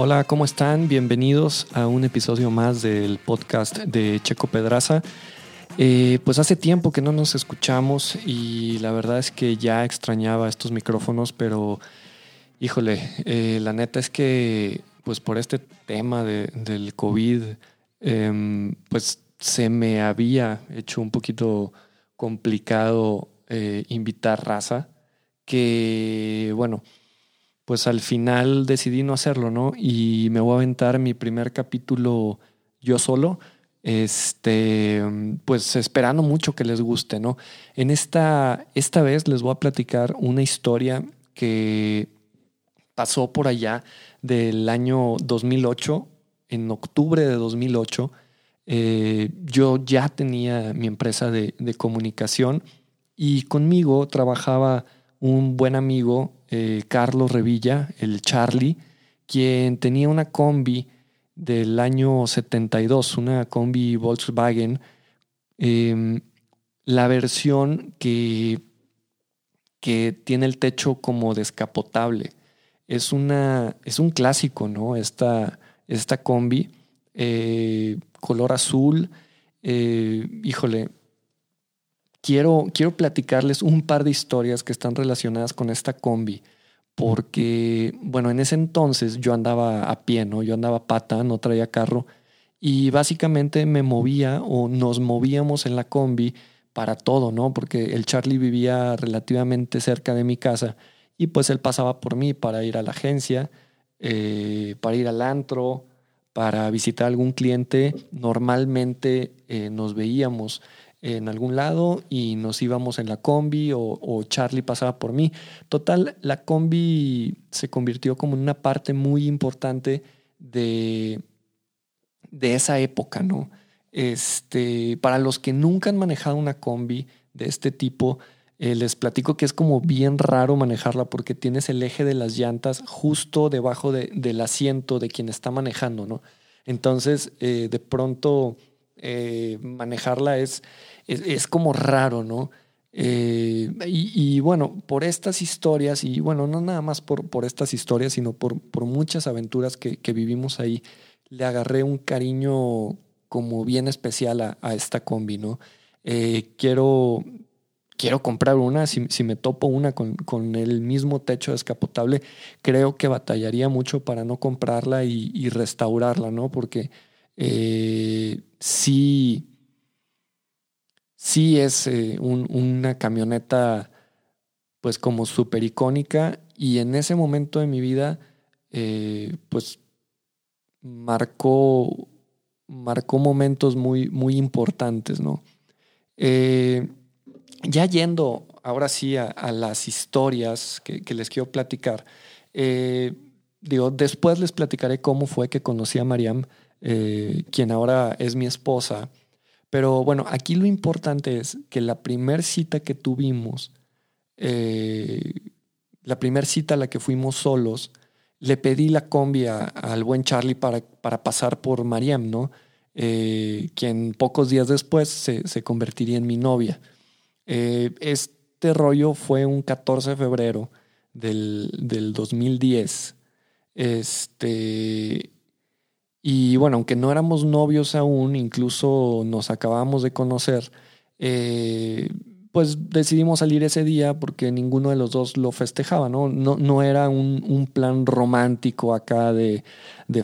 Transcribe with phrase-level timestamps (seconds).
[0.00, 0.86] Hola, ¿cómo están?
[0.86, 5.02] Bienvenidos a un episodio más del podcast de Checo Pedraza.
[5.76, 10.48] Eh, pues hace tiempo que no nos escuchamos y la verdad es que ya extrañaba
[10.48, 11.80] estos micrófonos, pero
[12.60, 17.42] híjole, eh, la neta es que pues por este tema del COVID,
[17.98, 21.72] em, pues se me había hecho un poquito
[22.14, 24.90] complicado eh, invitar raza,
[25.44, 26.84] que bueno,
[27.68, 29.72] pues al final decidí no hacerlo, ¿no?
[29.76, 32.38] Y me voy a aventar mi primer capítulo
[32.80, 33.40] yo solo,
[33.82, 35.02] este,
[35.44, 37.36] pues esperando mucho que les guste, ¿no?
[37.74, 41.04] En esta, esta vez les voy a platicar una historia
[41.34, 42.08] que
[42.94, 43.84] pasó por allá
[44.22, 46.08] del año 2008,
[46.48, 48.10] en octubre de 2008.
[48.64, 52.62] Eh, yo ya tenía mi empresa de, de comunicación
[53.14, 54.86] y conmigo trabajaba
[55.20, 58.76] un buen amigo eh, Carlos Revilla, el Charlie,
[59.26, 60.88] quien tenía una combi
[61.34, 64.80] del año 72, una combi Volkswagen,
[65.58, 66.20] em,
[66.84, 68.60] la versión que,
[69.80, 72.32] que tiene el techo como descapotable.
[72.86, 74.96] Es, una, es un clásico, ¿no?
[74.96, 76.70] Esta, esta combi,
[77.14, 79.10] eh, color azul,
[79.62, 80.88] eh, híjole,
[82.28, 86.42] quiero, quiero platicarles un par de historias que están relacionadas con esta combi.
[86.94, 90.42] Porque, bueno, en ese entonces yo andaba a pie, ¿no?
[90.42, 92.04] Yo andaba pata, no traía carro.
[92.60, 96.34] Y básicamente me movía o nos movíamos en la combi
[96.74, 97.54] para todo, ¿no?
[97.54, 100.76] Porque el Charlie vivía relativamente cerca de mi casa
[101.16, 103.50] y pues él pasaba por mí para ir a la agencia,
[104.00, 105.86] eh, para ir al antro,
[106.34, 107.94] para visitar a algún cliente.
[108.12, 110.60] Normalmente eh, nos veíamos
[111.00, 115.32] en algún lado y nos íbamos en la combi o, Charlie pasaba por mí.
[115.68, 120.02] Total, la combi se convirtió como en una parte muy importante
[120.38, 121.20] de,
[122.30, 123.50] de esa época, ¿no?
[123.92, 128.18] Este, para los que nunca han manejado una combi de este tipo,
[128.58, 132.36] eh, les platico que es como bien raro manejarla porque tienes el eje de las
[132.36, 136.22] llantas justo debajo del asiento de quien está manejando, ¿no?
[136.64, 138.56] Entonces, eh, de pronto
[139.00, 140.62] eh, manejarla es,
[141.06, 142.50] es, como raro, ¿no?
[142.92, 148.14] Eh, y, bueno, por estas historias, y bueno, no nada más por, por estas historias,
[148.14, 150.82] sino por, por muchas aventuras que, vivimos ahí,
[151.28, 152.96] le agarré un cariño
[153.28, 155.60] como bien especial a, esta combi, ¿no?
[156.04, 157.24] Eh, quiero,
[157.98, 162.22] quiero comprar una, si, me topo una con, con, el mismo techo descapotable,
[162.62, 166.50] creo que batallaría mucho para no comprarla y, restaurarla, ¿no?
[166.50, 166.90] Porque
[167.40, 169.46] eh, sí,
[171.14, 173.92] sí es eh, una camioneta
[174.80, 178.18] pues como súper icónica y en ese momento de mi vida
[178.72, 179.78] eh, pues
[180.82, 182.08] marcó,
[182.66, 185.44] marcó momentos muy, muy importantes, ¿no?
[187.62, 192.04] ya yendo ahora sí a, las historias que, les quiero platicar,
[193.60, 196.44] digo, después les platicaré cómo fue que conocí a Mariam
[196.80, 199.10] eh, quien ahora es mi esposa.
[199.70, 203.72] Pero bueno, aquí lo importante es que la primer cita que tuvimos,
[204.36, 205.32] eh,
[206.02, 207.90] la primer cita a la que fuimos solos,
[208.40, 212.50] le pedí la combi al buen Charlie para, para, pasar por Mariam, ¿no?
[212.94, 216.80] Eh, quien pocos días después se, se convertiría en mi novia.
[217.46, 220.70] este rollo fue un 14 de febrero
[221.12, 223.17] del, del 2010.
[223.78, 225.30] Este,
[226.20, 230.72] y bueno, aunque no éramos novios aún, incluso nos acabamos de conocer,
[231.20, 232.10] eh,
[232.50, 236.28] pues decidimos salir ese día porque ninguno de los dos lo festejaba, ¿no?
[236.28, 239.62] No, no era un, plan romántico acá de,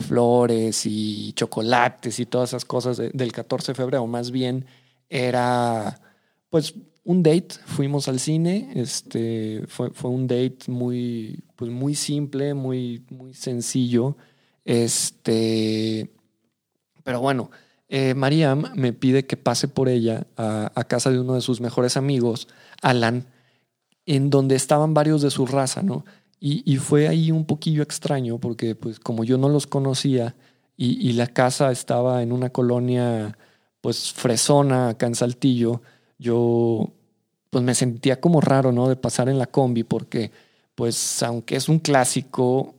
[0.01, 4.65] flores y chocolates y todas esas cosas del 14 de febrero, más bien
[5.09, 6.01] era
[6.49, 6.73] pues
[7.05, 13.05] un date, fuimos al cine, este, fue, fue un date muy, pues muy simple, muy,
[13.09, 14.17] muy sencillo.
[14.65, 16.11] Este,
[17.03, 17.51] pero bueno,
[17.87, 21.95] eh, Mariam me pide que pase por ella a, casa de uno de sus mejores
[21.95, 22.47] amigos,
[22.81, 23.27] Alan,
[24.07, 26.03] en donde estaban varios de su raza, ¿no?
[26.39, 30.35] Y, fue ahí un poquillo extraño porque pues como yo no los conocía
[30.77, 33.37] y, la casa estaba en una colonia
[33.81, 35.81] pues fresona acá en Saltillo,
[36.17, 36.93] yo
[37.49, 38.89] pues me sentía como raro, ¿no?
[38.89, 40.31] De pasar en la combi porque
[40.75, 42.75] pues aunque es un clásico,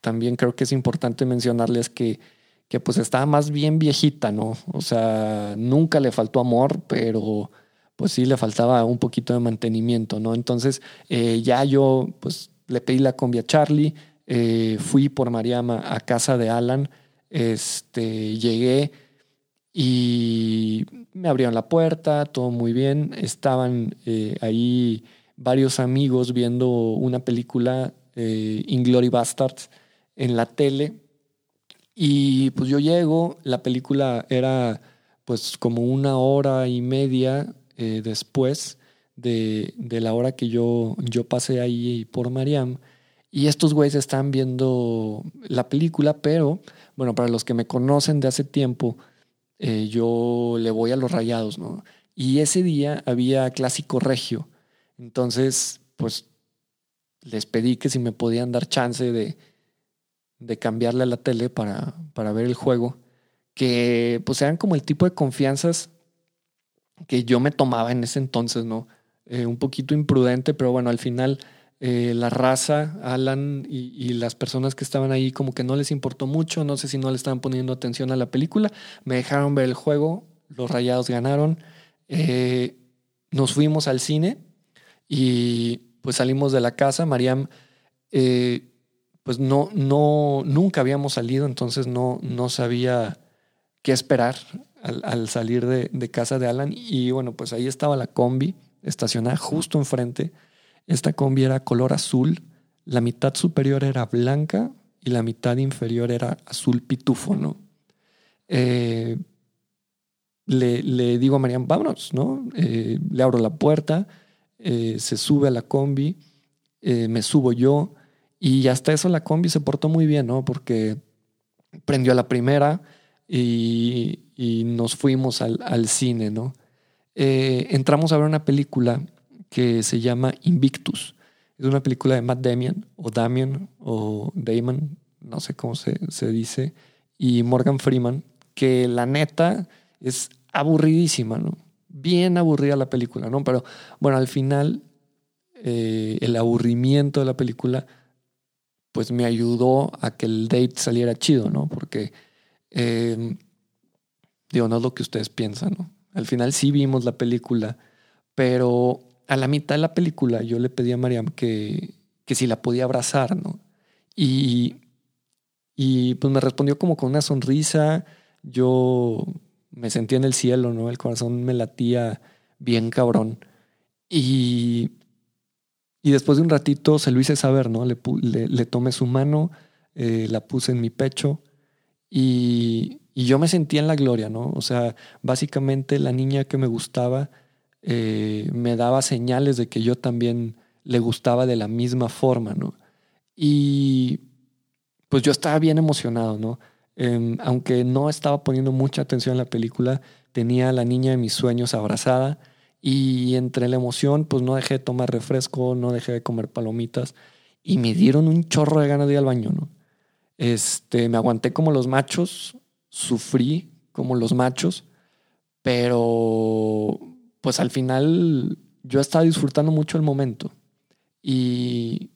[0.00, 2.18] también creo que es importante mencionarles que,
[2.68, 4.56] que pues estaba más bien viejita, ¿no?
[4.72, 7.50] O sea, nunca le faltó amor, pero
[7.96, 10.34] pues sí le faltaba un poquito de mantenimiento, ¿no?
[10.34, 13.94] Entonces eh, ya yo pues le pedí la combi a Charlie,
[14.26, 16.88] eh, fui por Mariama a casa de Alan,
[17.28, 18.92] este, llegué
[19.72, 25.04] y me abrieron la puerta, todo muy bien, estaban eh, ahí
[25.36, 29.70] varios amigos viendo una película, eh, Inglory Bastards,
[30.16, 30.94] en la tele.
[31.94, 34.80] Y pues yo llego, la película era
[35.24, 38.78] pues como una hora y media eh, después
[39.16, 42.78] de, la hora que yo, yo pasé ahí por Mariam.
[43.30, 46.60] Y estos güeyes están viendo la película, pero
[46.96, 48.96] bueno, para los que me conocen de hace tiempo,
[49.58, 51.84] eh, yo le voy a los rayados, ¿no?
[52.14, 54.48] Y ese día había clásico regio.
[54.98, 56.26] Entonces, pues
[57.22, 59.36] les pedí que si me podían dar chance de,
[60.38, 62.98] de cambiarle a la tele para, para ver el juego,
[63.54, 65.90] que pues eran como el tipo de confianzas
[67.06, 68.86] que yo me tomaba en ese entonces, ¿no?
[69.26, 71.38] Eh, un poquito imprudente, pero bueno, al final
[71.86, 76.26] eh, la raza, Alan y, las personas que estaban ahí como que no les importó
[76.26, 78.70] mucho, no sé si no le estaban poniendo atención a la película,
[79.04, 81.58] me dejaron ver el juego, los rayados ganaron,
[82.08, 82.76] eh,
[83.30, 84.38] nos fuimos al cine
[85.08, 87.48] y pues salimos de la casa, Mariam,
[89.22, 93.18] pues no, no, nunca habíamos salido, entonces no, no sabía
[93.82, 94.36] qué esperar
[94.82, 96.72] al, salir de, casa de Alan.
[96.74, 100.32] Y bueno, pues ahí estaba la combi estacionada justo enfrente.
[100.86, 102.42] Esta combi era color azul,
[102.84, 104.70] la mitad superior era blanca
[105.00, 107.56] y la mitad inferior era azul pitufo, ¿no?
[108.48, 109.18] Eh,
[110.46, 112.46] le, digo a Mariam, vámonos, ¿no?
[112.54, 114.06] Eh, le abro la puerta,
[114.58, 116.18] eh, se sube a la combi,
[116.82, 117.94] me subo yo
[118.38, 120.44] y hasta eso la combi se portó muy bien, ¿no?
[120.44, 120.98] Porque
[121.86, 122.82] prendió a la primera,
[123.26, 124.20] y,
[124.66, 126.52] nos fuimos al, cine, ¿no?
[127.14, 129.00] Entramos a ver una película
[129.54, 131.14] que se llama Invictus.
[131.56, 135.96] Es una película de Matt Damien, o Damien, o Damon, no sé cómo se,
[136.32, 136.74] dice,
[137.18, 138.24] y Morgan Freeman,
[138.54, 139.68] que la neta
[140.00, 141.56] es aburridísima, ¿no?
[141.86, 143.44] Bien aburrida la película, ¿no?
[143.44, 143.62] Pero
[144.00, 144.82] bueno, al final
[145.62, 147.86] eh, el aburrimiento de la película
[148.90, 151.68] pues me ayudó a que el date saliera chido, ¿no?
[151.68, 152.12] Porque
[152.70, 153.36] eh,
[154.50, 155.92] digo, no es lo que ustedes piensan, ¿no?
[156.12, 157.78] Al final sí vimos la película,
[158.34, 161.94] pero a la mitad de la película yo le pedí a Mariam que,
[162.24, 163.58] que si la podía abrazar, ¿no?
[164.16, 164.76] Y,
[165.76, 168.04] y pues me respondió como con una sonrisa,
[168.42, 169.26] yo
[169.70, 170.90] me sentía en el cielo, ¿no?
[170.90, 172.20] El corazón me latía
[172.58, 173.38] bien cabrón.
[174.08, 174.92] Y,
[176.02, 177.84] y después de un ratito se lo hice saber, ¿no?
[177.84, 177.96] Le,
[178.48, 179.50] le, tomé su mano,
[179.94, 181.40] eh, la puse en mi pecho
[182.10, 184.50] y, yo me sentía en la gloria, ¿no?
[184.54, 187.30] O sea, básicamente la niña que me gustaba
[187.86, 192.74] eh, me daba señales de que yo también le gustaba de la misma forma, ¿no?
[193.36, 194.20] Y
[195.10, 196.58] pues yo estaba bien emocionado, ¿no?
[196.96, 200.00] Em, aunque no estaba poniendo mucha atención en la película,
[200.32, 202.38] tenía a la niña de mis sueños abrazada
[202.80, 207.14] y entre la emoción, pues no dejé de tomar refresco, no dejé de comer palomitas
[207.62, 209.68] y me dieron un chorro de ganas de ir al baño, ¿no?
[210.38, 212.56] Este, me aguanté como los machos,
[212.88, 214.84] sufrí como los machos,
[215.62, 217.13] pero
[217.44, 220.50] pues al final yo estaba disfrutando mucho el momento
[221.20, 222.10] y,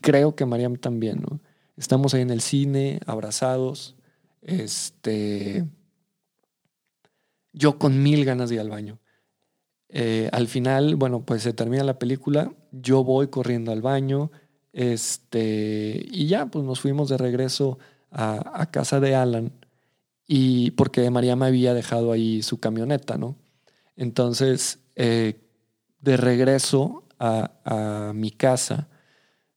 [0.00, 1.38] creo que Mariam también, ¿no?
[1.76, 3.94] Estamos ahí en el cine, abrazados,
[4.40, 5.66] este,
[7.52, 9.00] yo con mil ganas de ir al baño.
[9.90, 14.30] Eh, al final, bueno, pues se termina la película, yo voy corriendo al baño,
[14.72, 17.78] este, y ya, pues nos fuimos de regreso
[18.10, 19.52] a, casa de Alan
[20.26, 23.36] y porque María me había dejado ahí su camioneta, ¿no?
[23.96, 25.40] Entonces, eh,
[26.00, 28.88] de regreso a, mi casa,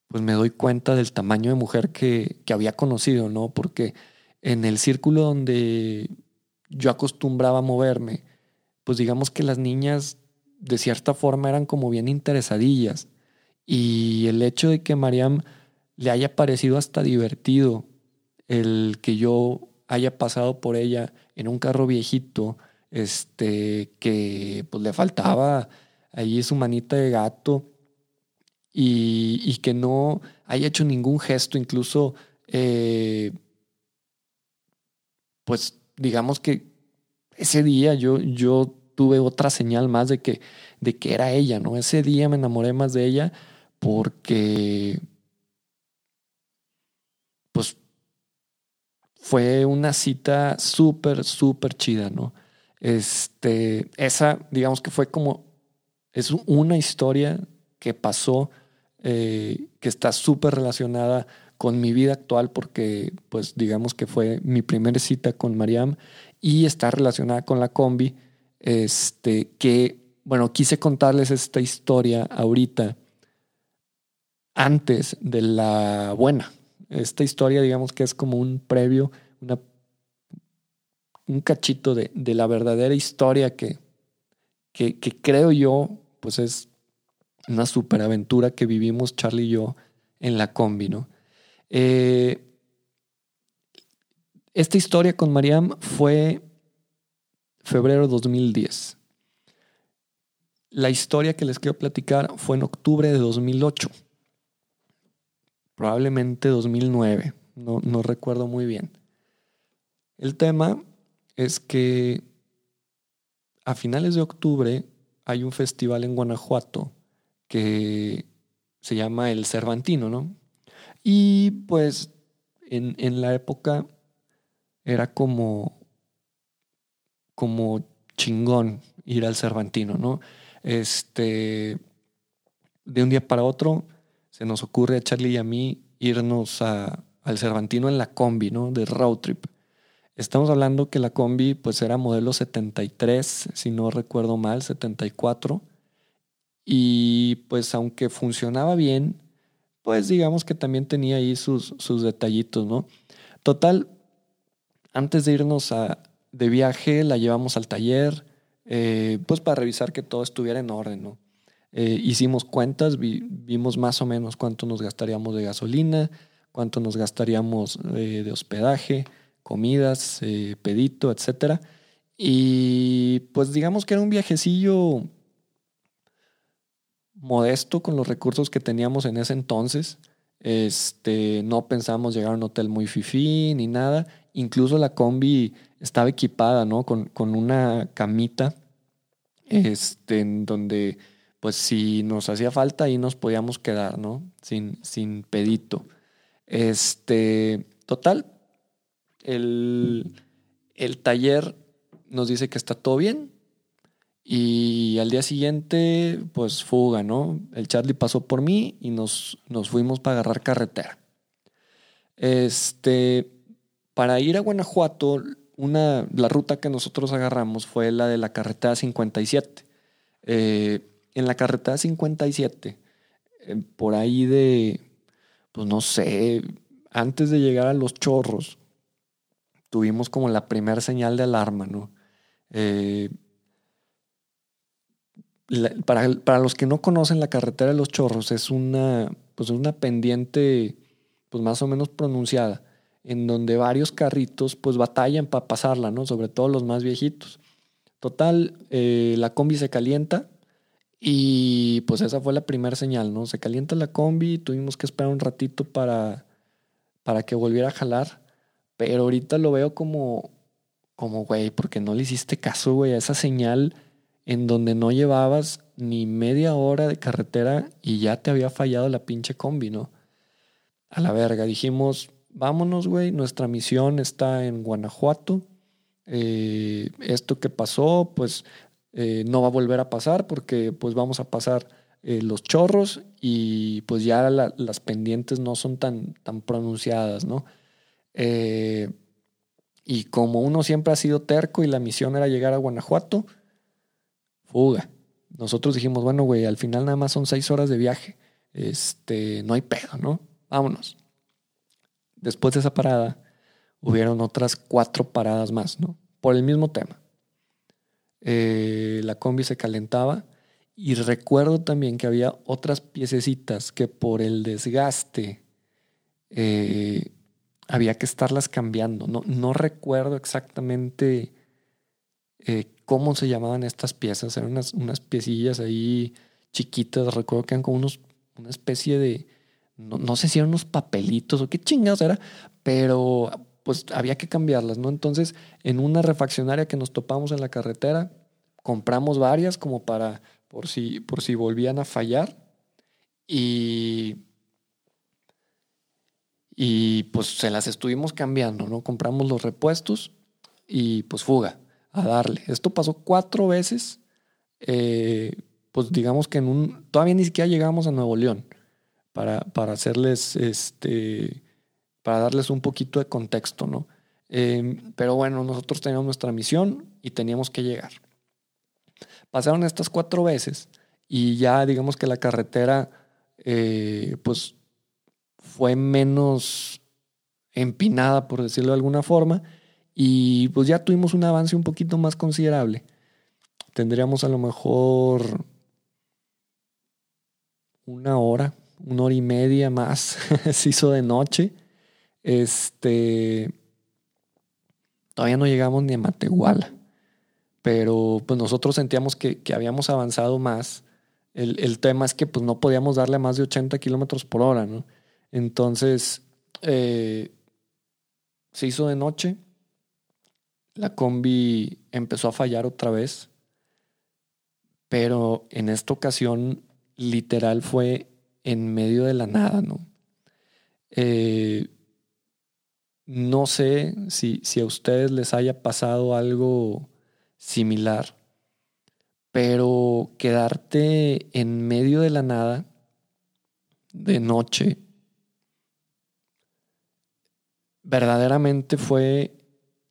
[0.07, 3.49] pues me doy cuenta del tamaño de mujer que, que había conocido, ¿no?
[3.49, 3.93] Porque
[4.41, 6.09] en el círculo donde
[6.69, 8.23] yo acostumbraba moverme,
[8.83, 10.17] pues digamos que las niñas
[10.59, 13.07] de cierta forma eran como bien interesadillas.
[13.65, 15.41] Y el hecho de que Mariam
[15.97, 17.85] le haya parecido hasta divertido
[18.47, 22.57] el que yo haya pasado por ella en un carro viejito,
[22.91, 25.69] este, que pues le faltaba
[26.11, 27.65] ahí su manita de gato
[28.73, 32.13] y, que no haya hecho ningún gesto, incluso,
[32.47, 33.31] eh,
[35.45, 36.67] pues digamos que
[37.35, 40.41] ese día yo, yo tuve otra señal más de que,
[40.79, 41.77] de que era ella, ¿no?
[41.77, 43.33] Ese día me enamoré más de ella
[43.79, 44.99] porque
[47.51, 47.77] pues
[49.15, 52.33] fue una cita súper, súper chida, ¿no?
[52.79, 55.45] Este, esa, digamos que fue como,
[56.13, 57.39] es una historia
[57.79, 58.49] que pasó,
[59.03, 64.61] eh, que está súper relacionada con mi vida actual porque pues digamos que fue mi
[64.61, 65.95] primera cita con Mariam
[66.39, 68.15] y está relacionada con la combi,
[68.59, 72.97] este, que bueno, quise contarles esta historia ahorita
[74.53, 76.51] antes de la buena.
[76.89, 79.59] Esta historia digamos que es como un previo, una,
[81.27, 83.79] un cachito de, de la verdadera historia que,
[84.71, 86.69] que, creo yo pues es
[87.47, 89.75] una superaventura que vivimos Charlie y yo
[90.19, 90.89] en la combi.
[91.69, 92.43] Eh,
[94.53, 96.41] esta historia con Mariam fue
[97.63, 98.97] febrero de 2010.
[100.69, 103.89] La historia que les quiero platicar fue en octubre de 2008,
[105.75, 108.91] probablemente 2009, no, no recuerdo muy bien.
[110.17, 110.83] El tema
[111.37, 112.23] es que
[113.63, 114.83] a finales de octubre
[115.23, 116.91] hay un festival en Guanajuato
[117.47, 118.25] que
[118.81, 120.35] se llama el Cervantino, ¿no?
[121.03, 122.11] Y pues
[122.69, 123.85] en, en la época
[124.83, 125.79] era como,
[127.35, 127.85] como
[128.17, 130.19] chingón ir al Cervantino, ¿no?
[130.63, 131.77] Este,
[132.83, 133.85] de un día para otro
[134.31, 138.49] se nos ocurre a Charlie y a mí irnos a, al Cervantino en la combi,
[138.49, 138.71] ¿no?
[138.71, 139.45] De road trip.
[140.17, 145.61] Estamos hablando que la combi pues era modelo 73, si no recuerdo mal, 74
[146.65, 149.15] y pues aunque funcionaba bien,
[149.83, 152.87] pues digamos que también tenía ahí sus, sus detallitos, ¿no?
[153.43, 153.87] Total,
[154.91, 155.99] antes de irnos a,
[156.31, 158.25] de viaje, la llevamos al taller,
[158.65, 161.19] eh, pues para revisar que todo estuviera en orden, ¿no?
[161.71, 166.09] Eh, hicimos cuentas, vimos más o menos cuánto nos gastaríamos de gasolina,
[166.51, 169.05] cuánto nos gastaríamos eh, de hospedaje,
[169.47, 170.19] comidas,
[170.61, 171.61] pedito, etc.
[172.17, 175.03] Y pues digamos que era un viajecillo
[177.13, 179.99] modesto con los recursos que teníamos en ese entonces.
[180.39, 184.07] Este, no pensamos llegar a un hotel muy fifí ni nada.
[184.33, 186.83] Incluso la combi estaba equipada, ¿no?
[186.83, 188.55] Con, con una camita,
[189.45, 190.97] este, en donde,
[191.39, 194.23] pues si nos hacía falta, ahí nos podíamos quedar, ¿no?
[194.41, 195.85] Sin, sin pedito.
[196.45, 198.25] Este, total,
[199.27, 200.15] el,
[200.73, 201.55] el taller
[202.09, 203.31] nos dice que está todo bien,
[204.29, 207.39] y al día siguiente, pues fuga, ¿no?
[207.53, 210.97] El Charlie pasó por mí y nos, nos fuimos para agarrar carretera.
[212.17, 213.31] Este,
[213.93, 215.23] para ir a Guanajuato,
[215.55, 219.63] una, la ruta que nosotros agarramos fue la de la carretera 57.
[220.23, 220.81] Eh,
[221.15, 222.77] en la carretera 57,
[223.39, 224.81] eh, por ahí de,
[225.53, 226.41] pues no sé,
[226.91, 228.57] antes de llegar a los chorros,
[229.69, 231.91] tuvimos como la primera señal de alarma, ¿no?
[232.51, 233.09] Eh,
[235.85, 240.77] para, los que no conocen la carretera de los chorros, es una, pues una pendiente
[241.29, 242.63] pues más o menos pronunciada,
[243.03, 246.05] en donde varios carritos pues batallan para pasarla, ¿no?
[246.05, 247.39] Sobre todo los más viejitos.
[247.99, 250.29] Total, eh, la combi se calienta
[250.99, 253.25] y pues esa fue la primera señal, ¿no?
[253.25, 256.25] Se calienta la combi, tuvimos que esperar un ratito para,
[257.03, 258.21] para que volviera a jalar,
[258.77, 260.29] pero ahorita lo veo como,
[260.95, 263.75] como, güey, porque no le hiciste caso, güey, a esa señal
[264.25, 269.05] en donde no llevabas ni media hora de carretera y ya te había fallado la
[269.05, 269.89] pinche combi, ¿no?
[270.89, 275.41] A la verga, dijimos, vámonos, güey, nuestra misión está en Guanajuato.
[276.05, 278.45] Eh, esto que pasó, pues
[278.93, 281.67] eh, no va a volver a pasar porque pues vamos a pasar
[282.03, 287.45] eh, los chorros y pues ya las pendientes no son tan, tan pronunciadas, ¿no?
[288.17, 293.25] Y como uno siempre ha sido terco y la misión era llegar a Guanajuato,
[294.45, 294.89] fuga.
[295.37, 298.17] Nosotros dijimos, bueno, güey, al final nada más son seis horas de viaje.
[298.53, 300.19] Este, no hay pedo, ¿no?
[300.49, 300.97] Vámonos.
[302.15, 303.21] Después de esa parada,
[303.81, 305.95] hubieron otras cuatro paradas más, ¿no?
[306.21, 306.99] Por el mismo tema.
[308.21, 310.25] Eh, la combi se calentaba
[310.75, 315.43] y recuerdo también que había otras piececitas que por el desgaste
[316.29, 317.11] eh,
[317.67, 319.07] había que estarlas cambiando.
[319.07, 321.33] No, no recuerdo exactamente
[322.39, 324.37] eh, cómo se llamaban estas piezas.
[324.37, 326.13] Eran unas, unas piecillas ahí
[326.53, 327.13] chiquitas.
[327.13, 327.99] Recuerdo que eran como unos,
[328.37, 329.27] una especie de,
[329.77, 332.19] no, sé si eran unos papelitos o qué chingados era,
[332.63, 333.29] pero
[333.63, 334.87] pues había que cambiarlas, ¿no?
[334.87, 338.13] Entonces, en una refaccionaria que nos topamos en la carretera,
[338.63, 342.37] compramos varias como para, por si, por si volvían a fallar.
[343.27, 344.26] Y,
[346.59, 348.81] y pues se las estuvimos cambiando, ¿no?
[348.81, 350.11] Compramos los repuestos
[350.67, 351.59] y pues fuga
[351.91, 352.41] a darle.
[352.47, 353.99] Esto pasó cuatro veces,
[354.59, 355.33] eh,
[355.71, 358.43] pues digamos que en un, todavía ni siquiera llegamos a Nuevo León
[359.13, 361.43] para, para hacerles este,
[362.01, 363.87] para darles un poquito de contexto, ¿no?
[364.27, 367.91] Em, pero bueno, nosotros teníamos nuestra misión y teníamos que llegar.
[369.29, 370.69] Pasaron estas cuatro veces
[371.07, 372.89] y ya digamos que la carretera
[373.37, 374.56] eh, pues
[375.47, 376.81] fue menos
[377.53, 379.41] empinada, por decirlo de alguna forma,
[379.95, 382.83] y pues ya tuvimos un avance un poquito más considerable.
[383.73, 385.43] Tendríamos a lo mejor
[387.85, 388.53] una hora,
[388.85, 390.17] una hora y media más.
[390.51, 391.53] Se hizo de noche.
[392.21, 393.51] Este.
[395.13, 396.71] Todavía no llegamos ni a Matehuala.
[397.63, 400.83] Pero pues nosotros sentíamos que, habíamos avanzado más.
[401.33, 404.85] El, tema es que pues no podíamos darle más de 80 kilómetros por hora, ¿no?
[405.31, 406.23] Entonces,
[406.61, 407.31] eh,
[408.51, 409.37] se hizo de noche.
[410.73, 413.29] La combi empezó a fallar otra vez.
[414.89, 416.63] Pero en esta ocasión,
[416.95, 418.07] literal, fue
[418.43, 419.79] en medio de la nada, ¿no?
[420.91, 421.67] Eh,
[423.05, 426.89] no sé si, si a ustedes les haya pasado algo
[427.37, 428.17] similar,
[429.31, 432.65] pero quedarte en medio de la nada,
[433.93, 434.77] de noche,
[437.87, 439.37] verdaderamente fue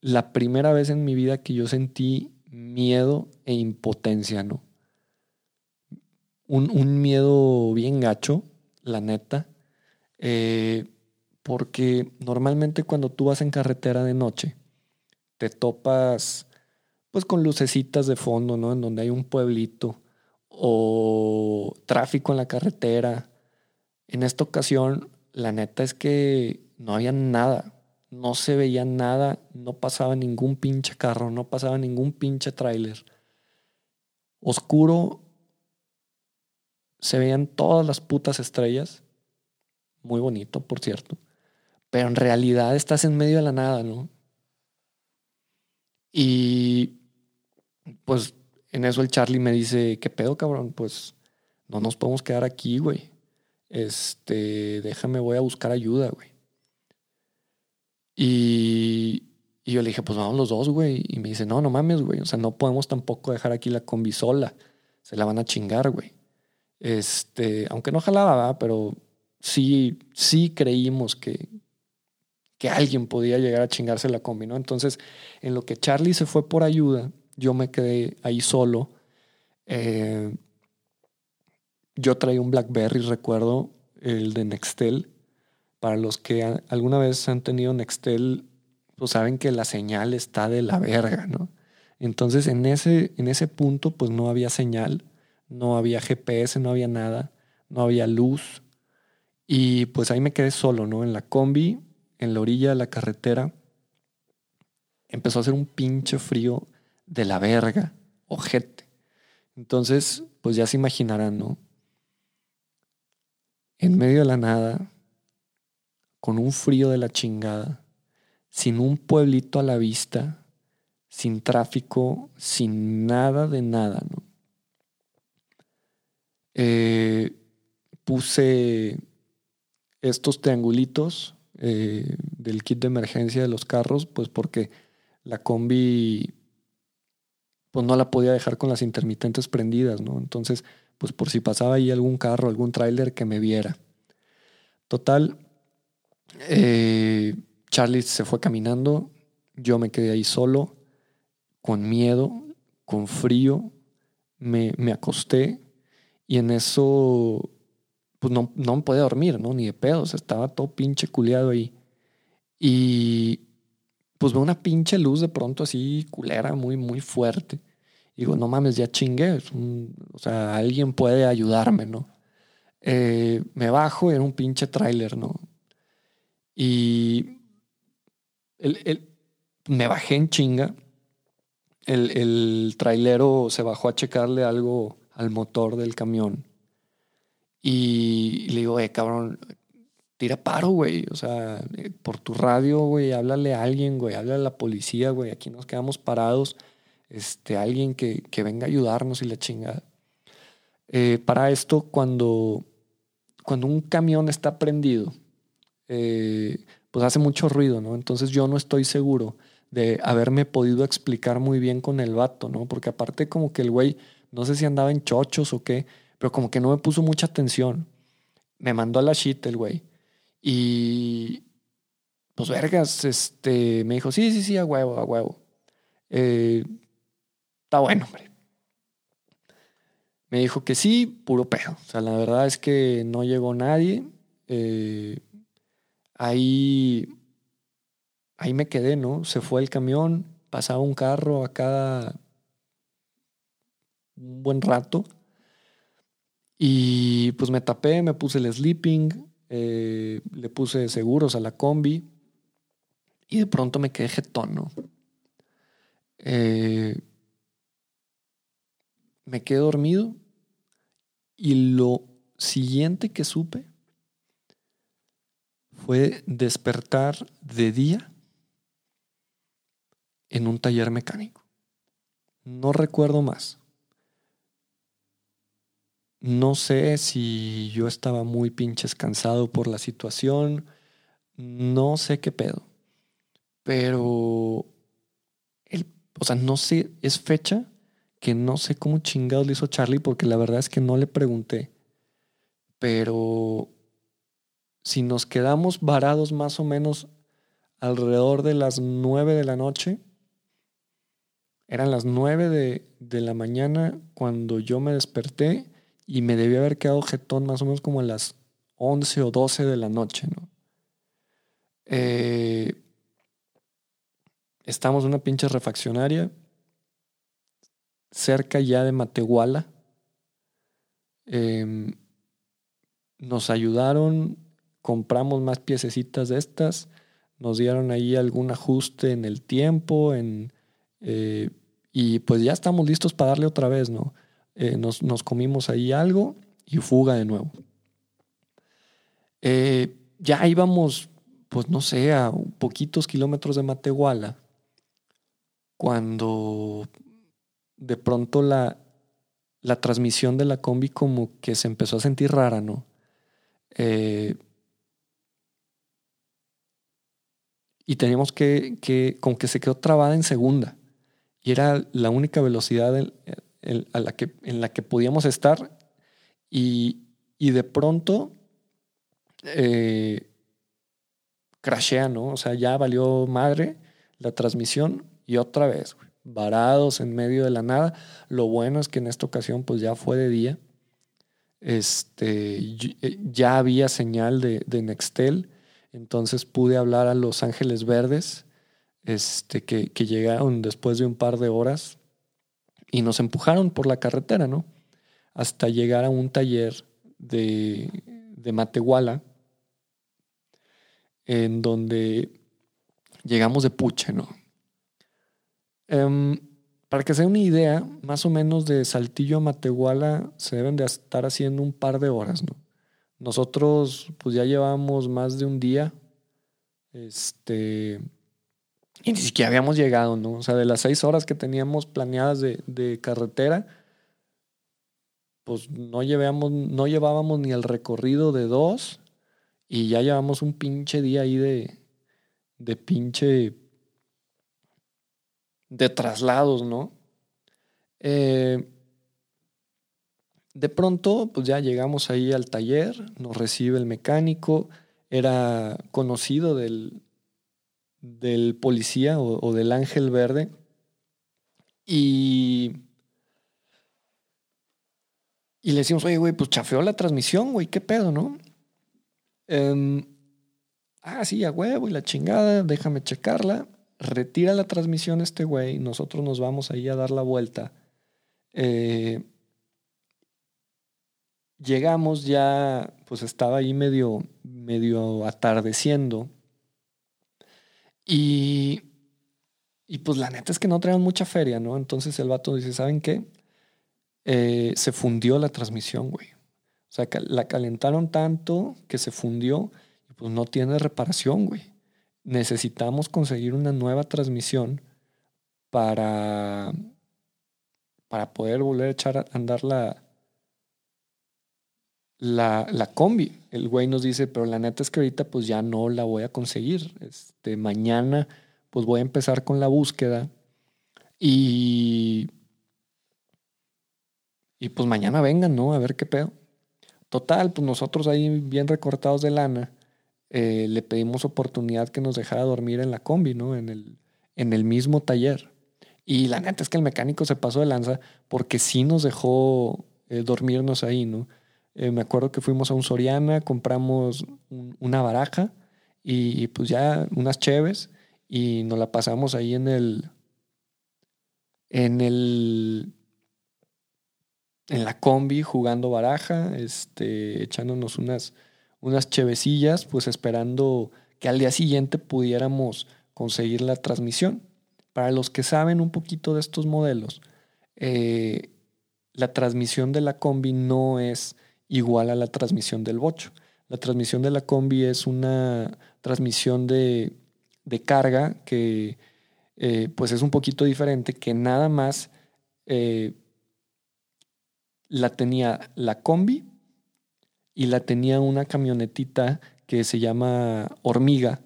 [0.02, 4.62] la primera vez en mi vida que yo sentí miedo e impotencia, ¿no?
[6.46, 8.44] Un, miedo bien gacho,
[8.82, 9.48] la neta,
[10.18, 10.84] eh,
[11.42, 14.56] porque normalmente cuando tú vas en carretera de noche,
[15.38, 16.46] te topas
[17.10, 18.72] pues con lucecitas de fondo, ¿no?
[18.72, 20.02] En donde hay un pueblito
[20.48, 23.30] o tráfico en la carretera.
[24.06, 27.75] En esta ocasión, la neta es que no había nada
[28.10, 33.04] no se veía nada, no pasaba ningún pinche carro, no pasaba ningún pinche tráiler.
[34.40, 35.22] Oscuro,
[37.00, 39.02] se veían todas las putas estrellas.
[40.02, 41.18] Muy bonito, por cierto.
[41.90, 44.08] Pero en realidad estás en medio de la nada, ¿no?
[46.12, 46.98] Y
[48.04, 48.34] pues
[48.72, 50.72] en eso el Charlie me dice, ¿qué pedo, cabrón?
[50.72, 51.14] Pues
[51.68, 53.10] no nos podemos quedar aquí, güey.
[53.68, 56.35] Este, déjame, voy a buscar ayuda, güey.
[58.16, 59.24] Y,
[59.66, 61.04] yo le dije, pues vamos los dos, güey.
[61.06, 62.20] Y me dice, no, no mames, güey.
[62.20, 64.54] O sea, no podemos tampoco dejar aquí la combi sola.
[65.02, 66.14] Se la van a chingar, güey.
[66.80, 68.96] Este, aunque no jalaba, pero
[69.40, 71.48] sí, sí creímos que,
[72.58, 74.56] que alguien podía llegar a chingarse la combi, ¿no?
[74.56, 74.98] Entonces,
[75.42, 78.90] en lo que Charlie se fue por ayuda, yo me quedé ahí solo.
[79.66, 80.34] Eh,
[81.96, 85.15] yo traía un Blackberry, recuerdo, el de Nextel.
[85.86, 88.44] Para los que alguna vez han tenido Nextel,
[88.96, 91.48] pues saben que la señal está de la verga, ¿no?
[92.00, 95.04] Entonces en ese, en ese punto pues no había señal,
[95.48, 97.30] no había GPS, no había nada,
[97.68, 98.64] no había luz.
[99.46, 101.04] Y pues ahí me quedé solo, ¿no?
[101.04, 101.78] En la combi,
[102.18, 103.54] en la orilla de la carretera.
[105.06, 106.66] Empezó a hacer un pinche frío
[107.06, 107.92] de la verga,
[108.26, 108.88] ojete.
[109.54, 111.58] Entonces, pues ya se imaginarán, ¿no?
[113.78, 114.90] En medio de la nada,
[116.26, 117.84] con un frío de la chingada,
[118.50, 120.44] sin un pueblito a la vista,
[121.08, 124.24] sin tráfico, sin nada de nada, ¿no?
[126.54, 127.30] Eh,
[128.02, 128.98] puse
[130.02, 134.70] estos triangulitos eh, del kit de emergencia de los carros, pues porque
[135.22, 136.34] la combi
[137.70, 140.18] pues no la podía dejar con las intermitentes prendidas, ¿no?
[140.18, 140.64] Entonces,
[140.98, 143.76] pues por si pasaba ahí algún carro, algún tráiler que me viera.
[144.88, 145.45] Total,
[146.40, 147.34] eh,
[147.70, 149.10] Charlie se fue caminando,
[149.54, 150.76] yo me quedé ahí solo,
[151.60, 152.44] con miedo,
[152.84, 153.72] con frío,
[154.38, 155.60] me, acosté
[156.26, 157.50] y en eso
[158.18, 159.52] pues no, no me podía dormir, ¿no?
[159.52, 161.74] Ni de pedos, estaba todo pinche culeado ahí.
[162.58, 163.40] Y
[164.18, 167.60] pues veo una pinche luz de pronto así culera, muy, muy fuerte.
[168.16, 169.38] Y digo, no mames, ya chingué,
[170.12, 172.08] o sea, alguien puede ayudarme, ¿no?
[172.80, 175.34] Eh, me bajo, era un pinche tráiler, ¿no?
[176.56, 177.38] Y
[179.68, 180.74] me bajé en chinga.
[181.84, 186.44] El, el trailero se bajó a checarle algo al motor del camión.
[187.62, 189.38] Y le digo, eh, cabrón,
[190.16, 191.04] tira paro, güey.
[191.10, 191.62] O sea,
[192.02, 195.30] por tu radio, güey, háblale a alguien, güey, háblale a la policía, güey.
[195.30, 196.56] Aquí nos quedamos parados.
[197.08, 199.84] Este, alguien que, que venga a ayudarnos y la chingada.
[200.88, 202.64] Eh, para esto, cuando,
[203.42, 205.12] cuando un camión está prendido,
[205.88, 207.94] eh, pues hace mucho ruido, ¿no?
[207.94, 209.36] Entonces yo no estoy seguro
[209.70, 212.66] de haberme podido explicar muy bien con el vato, ¿no?
[212.66, 213.96] Porque aparte como que el güey,
[214.30, 215.86] no sé si andaba en chochos o qué,
[216.18, 217.86] pero como que no me puso mucha atención.
[218.58, 219.82] Me mandó a la shit el güey.
[220.40, 221.42] Y,
[222.34, 225.36] pues vergas, este, me dijo, sí, sí, sí, a huevo, a huevo.
[226.10, 226.64] Eh,
[227.64, 228.30] está bueno, hombre.
[230.28, 231.72] Me dijo que sí, puro pedo.
[231.72, 234.04] O sea, la verdad es que no llegó nadie.
[234.48, 235.20] Eh,
[236.18, 237.08] ahí,
[238.36, 239.24] ahí me quedé, ¿no?
[239.24, 242.20] Se fue el camión, pasaba un carro a cada
[244.16, 245.04] un buen rato.
[246.58, 249.10] Y pues me tapé, me puse el sleeping,
[249.50, 252.10] eh, le puse seguros a la combi
[253.28, 254.70] y de pronto me quedé jetón, ¿no?
[256.18, 256.98] Eh,
[259.26, 260.16] me quedé dormido
[261.36, 262.04] y lo
[262.38, 263.65] siguiente que supe
[265.86, 268.10] fue despertar de día
[270.28, 271.44] en un taller mecánico.
[272.42, 273.58] No recuerdo más.
[276.20, 280.66] No sé si yo estaba muy pinches cansado por la situación.
[281.36, 282.66] No sé qué pedo.
[283.62, 284.66] Pero,
[285.66, 285.86] el,
[286.18, 287.64] o sea, no sé, es fecha
[288.18, 291.06] que no sé cómo chingados le hizo Charlie porque la verdad es que no le
[291.06, 291.70] pregunté.
[292.80, 293.68] Pero
[294.86, 297.08] si nos quedamos varados más o menos
[297.80, 299.98] alrededor de las nueve de la noche,
[301.66, 305.66] eran las nueve de, de la mañana cuando yo me desperté
[306.06, 308.36] y me debía haber quedado jetón más o menos como a las
[308.76, 310.48] 11 o 12 de la noche, ¿no?
[311.86, 312.80] Eh,
[314.66, 316.30] estamos en una pinche refaccionaria
[318.12, 319.66] cerca ya de Matehuala.
[321.24, 321.92] Em,
[323.18, 324.45] nos ayudaron,
[324.86, 326.88] compramos más piececitas de estas,
[327.40, 330.52] nos dieron ahí algún ajuste en el tiempo, en,
[331.00, 331.50] eh,
[331.90, 334.14] y pues ya estamos listos para darle otra vez, ¿no?
[334.54, 337.50] Eh, nos, comimos ahí algo y fuga de nuevo.
[339.42, 341.08] Eh, ya íbamos,
[341.48, 344.36] pues no sé, a poquitos kilómetros de Matehuala,
[345.76, 346.88] cuando
[347.76, 348.78] de pronto la,
[349.62, 352.84] la transmisión de la combi como que se empezó a sentir rara, ¿no?
[357.86, 360.76] Y teníamos que, que, como que se quedó trabada en segunda.
[361.40, 365.70] Y era la única velocidad en, la, que, en la que podíamos estar
[366.50, 367.02] y,
[367.38, 368.32] de pronto
[369.44, 370.28] eh,
[371.60, 372.28] crashea, ¿no?
[372.28, 373.76] O sea, ya valió madre
[374.18, 377.94] la transmisión y otra vez, varados en medio de la nada.
[378.28, 380.58] Lo bueno es que en esta ocasión pues ya fue de día.
[381.60, 385.48] Este, eh, ya había señal de, de Nextel,
[385.96, 388.44] entonces pude hablar a Los Ángeles Verdes,
[389.04, 391.98] este, que, llegaron después de un par de horas
[392.90, 394.66] y nos empujaron por la carretera, ¿no?
[395.32, 396.84] Hasta llegar a un taller
[397.18, 397.90] de,
[398.52, 399.22] Matehuala,
[401.24, 402.40] en donde
[403.24, 404.28] llegamos de puche, ¿no?
[405.88, 406.38] Em,
[406.90, 410.84] para que se una idea, más o menos de Saltillo a Matehuala se deben de
[410.84, 412.65] estar haciendo un par de horas, ¿no?
[413.18, 415.92] Nosotros pues ya llevamos más de un día
[416.92, 418.00] este,
[419.02, 420.32] y ni siquiera habíamos llegado, ¿no?
[420.32, 423.66] O sea, de las seis horas que teníamos planeadas de, carretera,
[425.44, 429.00] pues no, llevábamos, no llevábamos ni el recorrido de dos
[429.68, 431.78] y ya llevamos un pinche día ahí de,
[432.58, 433.54] de pinche
[435.68, 436.92] de traslados, ¿no?
[438.00, 438.68] Eh,
[440.56, 444.70] de pronto, pues ya llegamos ahí al taller, nos recibe el mecánico,
[445.10, 447.02] era conocido del,
[448.00, 450.48] del policía o, del ángel verde.
[451.84, 452.72] Y,
[455.60, 458.38] y le decimos, oye, güey, pues chafeó la transmisión, güey, qué pedo, ¿no?
[459.48, 460.06] Em,
[461.02, 463.68] ah, sí, a huevo y la chingada, déjame checarla.
[463.98, 467.72] Retira la transmisión este güey, nosotros nos vamos ahí a dar la vuelta.
[468.54, 469.22] Eh,
[471.58, 476.28] llegamos ya, pues estaba ahí medio, medio atardeciendo.
[478.04, 478.82] Y,
[479.86, 481.76] y pues la neta es que no traían mucha feria, ¿no?
[481.76, 483.24] Entonces el vato dice, ¿saben qué?
[484.24, 486.28] Eh, se fundió la transmisión, güey.
[486.28, 489.70] O sea, la calentaron tanto que se fundió
[490.08, 491.62] y pues no tiene reparación, güey.
[492.24, 494.80] Necesitamos conseguir una nueva transmisión
[495.70, 496.72] para,
[498.08, 500.05] para poder volver a echar a andar la,
[502.18, 503.32] la, la, combi.
[503.50, 506.22] El güey nos dice, pero la neta es que ahorita pues ya no la voy
[506.22, 506.94] a conseguir.
[507.00, 508.28] Este, mañana
[508.70, 510.28] pues voy a empezar con la búsqueda
[511.18, 512.28] y,
[514.58, 515.72] y pues mañana vengan, ¿no?
[515.72, 516.32] A ver qué pedo.
[517.08, 519.70] Total, pues nosotros ahí bien recortados de lana,
[520.30, 523.56] eh, le pedimos oportunidad que nos dejara dormir en la combi, ¿no?
[523.56, 523.96] En el,
[524.34, 525.50] en el mismo taller.
[526.04, 529.84] Y la neta es que el mecánico se pasó de lanza porque sí nos dejó
[530.08, 531.28] eh, dormirnos ahí, ¿no?
[531.78, 534.24] Eh, me acuerdo que fuimos a un Soriana, compramos
[534.80, 535.52] una baraja
[536.02, 537.90] y, pues ya unas cheves
[538.28, 540.10] y nos la pasamos ahí en el
[541.68, 542.94] en el
[544.68, 548.32] en la combi jugando baraja, este, echándonos unas,
[548.80, 554.42] unas chevecillas, pues esperando que al día siguiente pudiéramos conseguir la transmisión.
[554.92, 557.20] Para los que saben un poquito de estos modelos,
[557.76, 558.50] eh,
[559.12, 561.36] la transmisión de la combi no es
[561.68, 563.32] igual a la transmisión del bocho.
[563.68, 567.16] La transmisión de la combi es una transmisión de,
[567.84, 568.98] carga que
[569.56, 572.10] eh, pues es un poquito diferente, que nada más
[572.66, 573.14] eh,
[574.88, 576.44] la tenía la combi
[577.54, 581.40] y la tenía una camionetita que se llama Hormiga,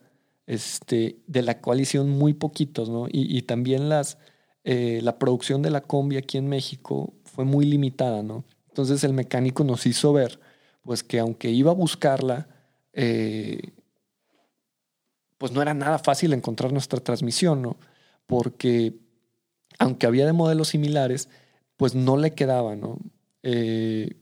[0.46, 3.06] este, de la cual hicieron muy poquitos, ¿no?
[3.10, 4.18] Y, también las,
[4.64, 8.44] eh, la producción de la combi aquí en México fue muy limitada, ¿no?
[8.70, 10.40] Entonces el mecánico nos hizo ver,
[10.82, 12.48] pues que aunque iba a buscarla,
[12.92, 13.72] eh,
[15.38, 17.76] pues no era nada fácil encontrar nuestra transmisión, ¿no?
[18.26, 18.94] Porque
[19.78, 21.28] aunque había de modelos similares,
[21.76, 22.98] pues no le quedaba, ¿no?
[23.42, 24.16] Eh,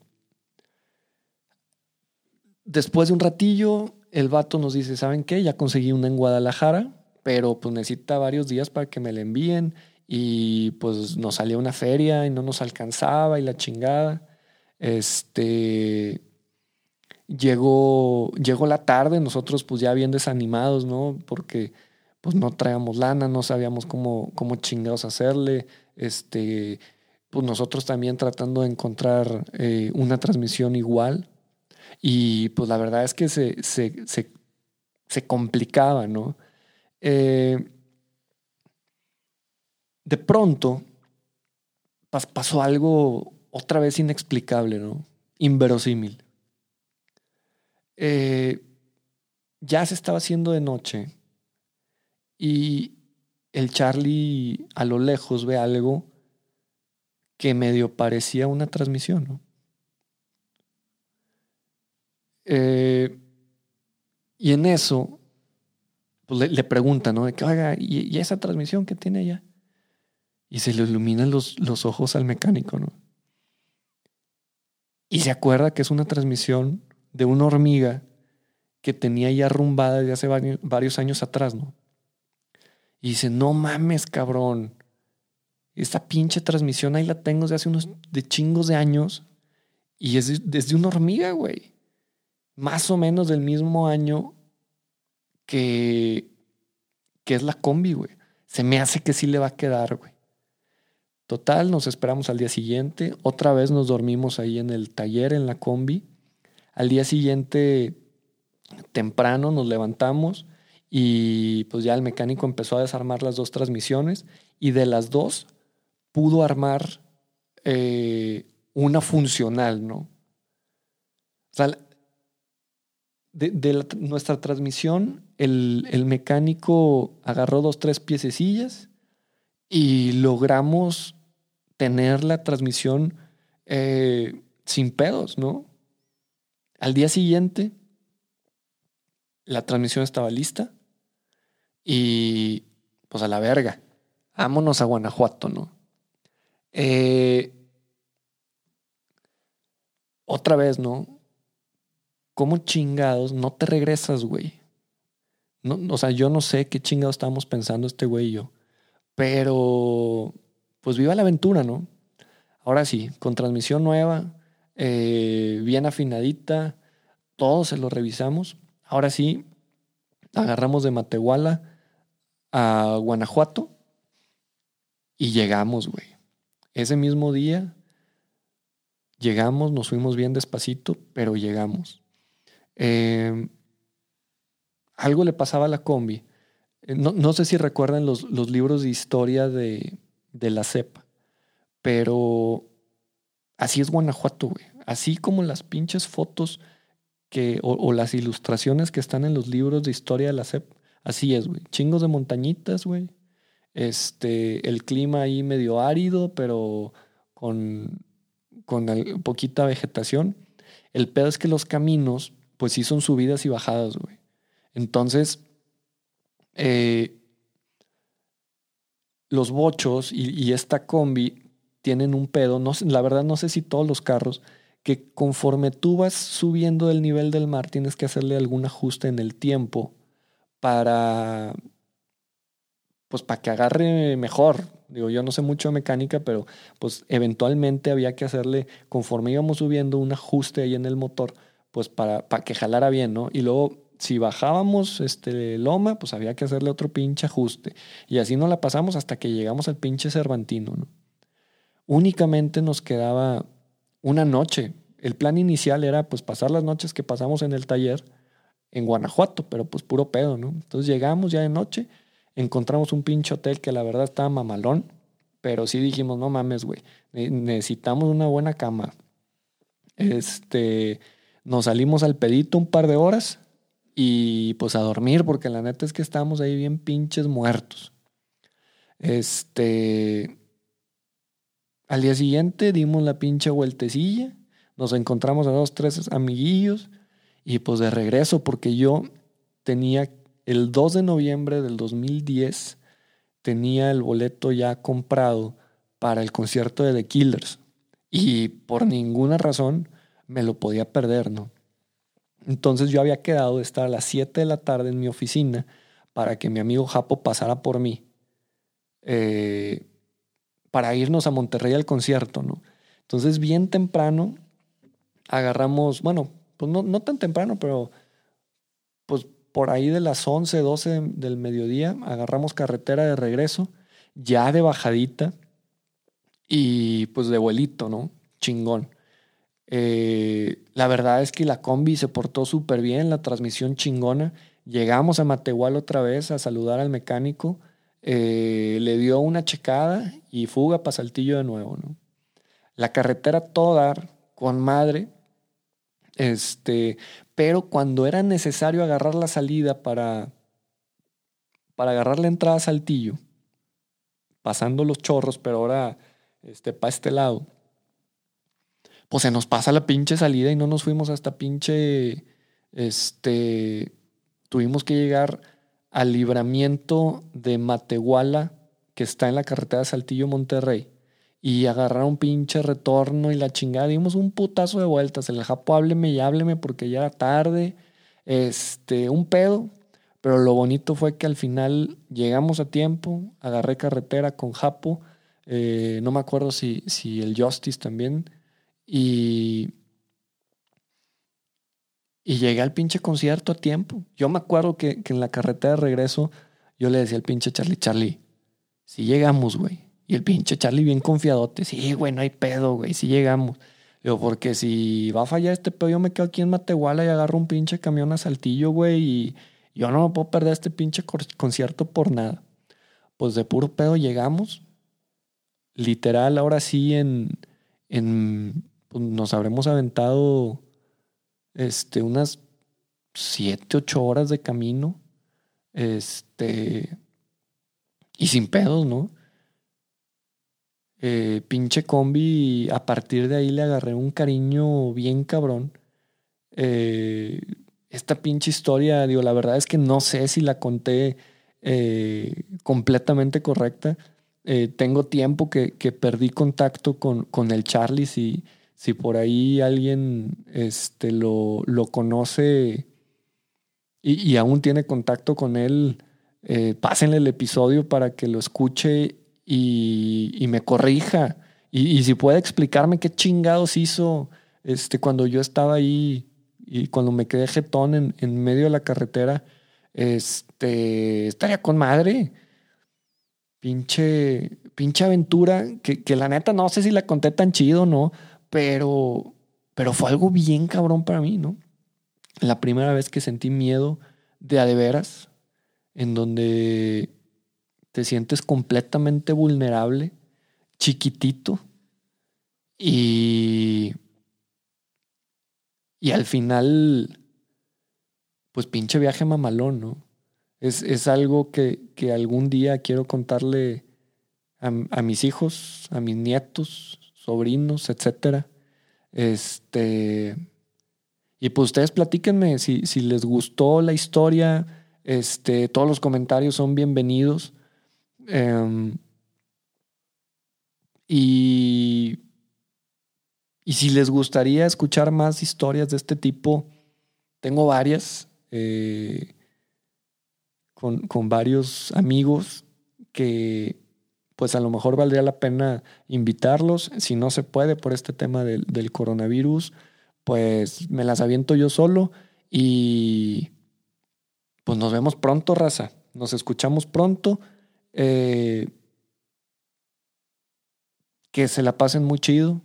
[2.65, 5.43] después de un ratillo, el vato nos dice, ¿saben qué?
[5.43, 9.75] Ya conseguí una en Guadalajara, pero pues necesita varios días para que me la envíen
[10.07, 14.28] y pues nos salía una feria y no nos alcanzaba y la chingada.
[14.79, 16.21] Este
[17.27, 21.19] llegó llegó la tarde, nosotros pues ya bien desanimados, ¿no?
[21.27, 21.73] Porque
[22.21, 26.81] pues no traíamos lana, no sabíamos cómo cómo chingados hacerle, este
[27.31, 31.29] pues nosotros también tratando de encontrar eh, una transmisión igual.
[32.01, 36.37] Y pues la verdad es que se, se, complicaba, ¿no?
[37.01, 37.69] Eh,
[40.05, 40.83] de pronto
[42.11, 45.05] pasó algo otra vez inexplicable, ¿no?
[45.39, 46.23] Inverosímil.
[47.97, 48.63] Eh,
[49.61, 51.11] ya se estaba haciendo de noche
[52.39, 52.93] y
[53.53, 56.07] el Charlie a lo lejos ve algo
[57.37, 59.41] que medio parecía una transmisión, ¿no?
[62.45, 63.19] Eh,
[64.39, 65.21] y en eso,
[66.27, 67.27] pues le, pregunta, ¿no?
[67.27, 69.43] De que, oiga, ¿y, esa transmisión que tiene ella?
[70.49, 72.93] Y se le iluminan los, los ojos al mecánico, ¿no?
[75.09, 78.03] Y se acuerda que es una transmisión de una hormiga
[78.81, 81.75] que tenía ya arrumbada desde hace varios años atrás, ¿no?
[83.01, 84.75] Y dice, no mames, cabrón.
[85.75, 89.25] Esta pinche transmisión ahí la tengo desde hace unos de chingos de años
[89.99, 91.73] y es desde una hormiga, güey.
[92.57, 94.35] Más o menos del mismo año
[95.47, 96.29] que,
[97.25, 98.11] que es la combi, güey.
[98.47, 100.13] Se me hace que sí le va a quedar, güey.
[101.29, 103.15] Total, nos esperamos al día siguiente.
[103.23, 106.05] Otra vez nos dormimos ahí en el taller, en la combi.
[106.73, 107.95] Al día siguiente,
[108.93, 110.47] temprano, nos levantamos
[110.89, 114.25] y pues ya el mecánico empezó a desarmar las dos transmisiones
[114.59, 115.47] y de las dos
[116.13, 117.03] pudo armar
[117.63, 119.97] eh, una funcional, ¿no?
[119.97, 120.09] O
[121.53, 121.77] sea,
[123.35, 128.89] de, nuestra transmisión, el, mecánico agarró dos, tres piececillas
[129.69, 131.18] y logramos
[131.79, 133.15] tener la transmisión
[133.65, 135.65] eh, sin pedos, ¿no?
[136.79, 137.73] Al día siguiente,
[139.47, 140.73] la transmisión estaba lista
[141.83, 142.65] y
[143.09, 143.81] pues a la verga,
[144.37, 145.73] vámonos a Guanajuato, ¿no?
[146.73, 147.55] Eh,
[150.27, 151.07] otra vez, ¿no?
[152.35, 154.61] ¿Cómo chingados no te regresas, güey?
[155.63, 158.53] No, o sea, yo no sé qué chingados estábamos pensando este güey y yo.
[159.15, 160.35] Pero,
[160.89, 161.87] pues viva la aventura, ¿no?
[162.65, 164.33] Ahora sí, con transmisión nueva,
[164.75, 166.77] eh, bien afinadita,
[167.37, 168.57] todo se lo revisamos.
[168.85, 169.45] Ahora sí,
[170.35, 171.77] agarramos de Matehuala
[172.53, 173.77] a Guanajuato
[175.19, 176.07] y llegamos, güey.
[176.73, 177.77] Ese mismo día
[179.19, 182.03] llegamos, nos fuimos bien despacito, pero llegamos.
[182.77, 183.51] Em,
[184.97, 186.25] algo le pasaba a la combi.
[186.81, 189.99] Eh, no, sé si recuerdan los, los libros de historia de,
[190.33, 191.05] la CEPA,
[191.83, 192.65] pero
[193.57, 194.65] así es Guanajuato, güey.
[194.87, 196.61] Así como las pinches fotos
[197.29, 200.73] que, o, o, las ilustraciones que están en los libros de historia de la CEP.
[201.05, 201.61] Así es, güey.
[201.71, 203.11] Chingos de montañitas, güey.
[203.75, 206.93] Este, el clima ahí medio árido, pero
[207.35, 208.01] con,
[208.65, 208.87] con
[209.23, 210.37] poquita vegetación.
[210.93, 214.19] El pedo es que los caminos, pues sí son subidas y bajadas, güey.
[214.75, 215.45] Entonces,
[216.55, 217.18] eh,
[219.31, 221.43] los bochos y, esta combi
[221.83, 224.43] tienen un pedo, no, la verdad no sé si todos los carros,
[224.83, 229.19] que conforme tú vas subiendo del nivel del mar tienes que hacerle algún ajuste en
[229.19, 229.93] el tiempo
[230.61, 231.55] para
[233.09, 234.65] pues para que agarre mejor.
[234.89, 236.47] Digo, yo no sé mucho de mecánica, pero
[236.79, 241.35] pues eventualmente había que hacerle, conforme íbamos subiendo, un ajuste ahí en el motor,
[241.71, 243.29] pues para, para que jalara bien, ¿no?
[243.33, 247.75] Y luego, si bajábamos este loma, pues había que hacerle otro pinche ajuste.
[248.07, 250.89] Y así nos la pasamos hasta que llegamos al pinche Cervantino, ¿no?
[251.87, 253.47] Únicamente nos quedaba
[254.03, 254.75] una noche.
[254.99, 258.05] El plan inicial era pues pasar las noches que pasamos en el taller
[258.71, 260.49] en Guanajuato, pero pues puro pedo, ¿no?
[260.49, 261.89] Entonces llegamos ya de noche
[262.39, 264.93] encontramos un pinche hotel que la verdad estaba mamalón,
[265.41, 268.95] pero sí dijimos, no mames, güey, necesitamos una buena cama.
[269.97, 271.01] Este,
[271.43, 273.41] nos salimos al pedito un par de horas
[274.01, 277.93] y pues a dormir, porque la neta es que estábamos ahí bien pinches muertos.
[279.01, 280.39] Este,
[281.89, 284.37] al día siguiente dimos la pinche vueltecilla,
[284.77, 286.91] nos encontramos a dos, tres amiguillos
[287.43, 289.03] y pues de regreso, porque yo
[289.65, 290.09] tenía
[290.47, 292.79] el 2 de noviembre del 2010
[293.43, 295.57] tenía el boleto ya comprado
[295.99, 297.59] para el concierto de The Killers
[298.13, 299.89] y por ninguna razón
[300.29, 301.51] me lo podía perder, ¿no?
[302.49, 305.67] Entonces yo había quedado de estar a las 7 de la tarde en mi oficina
[306.15, 308.09] para que mi amigo Japo pasara por mí
[309.03, 309.87] eh,
[310.71, 312.63] para irnos a Monterrey al concierto, ¿no?
[313.03, 314.35] Entonces bien temprano
[315.29, 317.91] agarramos, bueno, pues no, no tan temprano, pero
[319.05, 323.69] pues por ahí de las 11, 12 del mediodía, agarramos carretera de regreso,
[324.15, 325.35] ya de bajadita
[326.49, 328.11] y pues de vuelito, ¿no?
[328.41, 328.89] Chingón.
[329.71, 334.33] Eh, la verdad es que la combi se portó súper bien, la transmisión chingona.
[334.65, 337.59] Llegamos a Matehual otra vez a saludar al mecánico,
[338.03, 341.97] eh, le dio una checada y fuga para Saltillo de nuevo, ¿no?
[342.77, 343.95] La carretera toda
[344.35, 345.09] con madre,
[346.17, 346.97] este,
[347.35, 350.33] pero cuando era necesario agarrar la salida para,
[351.75, 353.15] para agarrar la entrada a Saltillo,
[354.43, 355.99] pasando los chorros, pero ahora
[356.43, 357.47] este, para este lado,
[359.09, 362.25] pues se nos pasa la pinche salida y no nos fuimos hasta pinche,
[362.73, 363.93] este,
[364.49, 365.41] tuvimos que llegar
[365.91, 368.53] al libramiento de Matehuala,
[368.95, 370.89] que está en la carretera de Saltillo-Monterrey
[371.41, 373.87] y agarrar un pinche retorno y la chingada.
[373.87, 375.29] Dimos un putazo de vueltas.
[375.29, 377.77] El japo hábleme y hábleme porque ya era tarde.
[378.27, 379.71] Este, un pedo.
[380.21, 383.23] Pero lo bonito fue que al final llegamos a tiempo.
[383.41, 385.01] Agarré carretera con Japo.
[385.47, 388.29] Eh, no me acuerdo si, si el Justice también.
[388.91, 389.75] Y,
[392.25, 394.03] y llegué al pinche concierto a tiempo.
[394.17, 396.31] Yo me acuerdo que, que en la carretera de regreso
[396.79, 398.21] yo le decía al pinche Charlie, Charlie,
[398.87, 401.65] si llegamos, güey y el pinche Charlie bien confiadote.
[401.65, 403.59] Sí, güey, no hay pedo, güey, si llegamos.
[404.03, 407.09] Digo, porque si va a fallar este pedo, yo me quedo aquí en Matehuala y
[407.09, 409.35] agarro un pinche camión a Saltillo, güey, y
[409.75, 411.03] yo no me puedo perder este pinche
[411.37, 412.43] concierto por nada.
[413.19, 414.63] Pues de puro pedo llegamos.
[415.75, 417.29] Literal, ahora sí en,
[417.91, 420.61] en pues nos habremos aventado
[421.55, 422.41] este, unas
[423.15, 425.01] siete, ocho horas de camino.
[425.73, 426.97] Este,
[428.17, 429.11] y sin pedos, ¿no?
[431.01, 435.73] Eh, pinche combi, a partir de ahí le agarré un cariño bien cabrón.
[436.57, 437.41] Eh,
[437.91, 441.17] esta pinche historia, digo, la verdad es que no sé si la conté
[441.63, 443.97] eh, completamente correcta.
[444.77, 448.07] tengo tiempo que, perdí contacto con, con, el Charlie.
[448.07, 448.45] Si,
[448.79, 452.87] si por ahí alguien este, lo, lo conoce
[454.01, 455.99] y, y, aún tiene contacto con él,
[456.81, 459.17] pásenle el episodio para que lo escuche
[459.49, 461.37] y, me corrija.
[461.71, 464.31] Y, si puede explicarme qué chingados hizo
[464.63, 466.31] este, cuando yo estaba ahí
[466.65, 469.45] y cuando me quedé jetón en, en medio de la carretera,
[469.95, 472.33] este, estaría con madre.
[473.61, 478.13] Pinche, pinche aventura que, que, la neta no sé si la conté tan chido, ¿no?
[478.51, 479.35] Pero,
[479.75, 481.57] pero fue algo bien cabrón para mí, ¿no?
[482.41, 483.99] La primera vez que sentí miedo
[484.41, 485.29] de a de veras,
[485.95, 487.11] en donde
[487.93, 490.13] te sientes completamente vulnerable,
[490.79, 491.59] chiquitito
[492.79, 493.95] y,
[495.99, 497.19] y al final,
[498.53, 500.05] pues pinche viaje mamalón, ¿no?
[500.61, 503.85] Es, es algo que, que, algún día quiero contarle
[504.61, 508.47] a, a, mis hijos, a mis nietos, sobrinos, etcétera.
[509.13, 510.35] Este,
[511.39, 514.67] Y pues ustedes platíquenme si, si les gustó la historia.
[515.05, 517.53] Este, todos los comentarios son bienvenidos.
[518.27, 518.97] Em,
[521.07, 522.19] y,
[523.63, 526.65] y si les gustaría escuchar más historias de este tipo,
[527.41, 529.35] tengo varias eh,
[530.73, 532.65] con, con varios amigos
[533.13, 533.88] que
[534.39, 536.93] pues a lo mejor valdría la pena invitarlos.
[536.99, 539.73] Si no se puede por este tema del, del coronavirus,
[540.23, 542.13] pues me las aviento yo solo
[542.49, 543.51] y
[544.63, 545.91] pues nos vemos pronto, raza.
[546.15, 547.41] Nos escuchamos pronto.
[547.93, 548.69] Eh,
[551.33, 552.61] que se la pasen muy chido.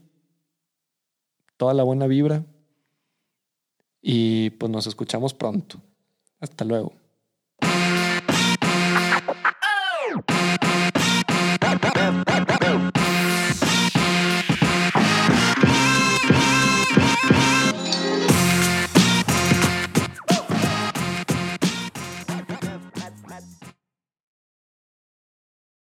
[1.57, 2.45] Toda la buena vibra.
[3.99, 5.81] Y pues nos escuchamos pronto.
[6.39, 7.02] Hasta luego.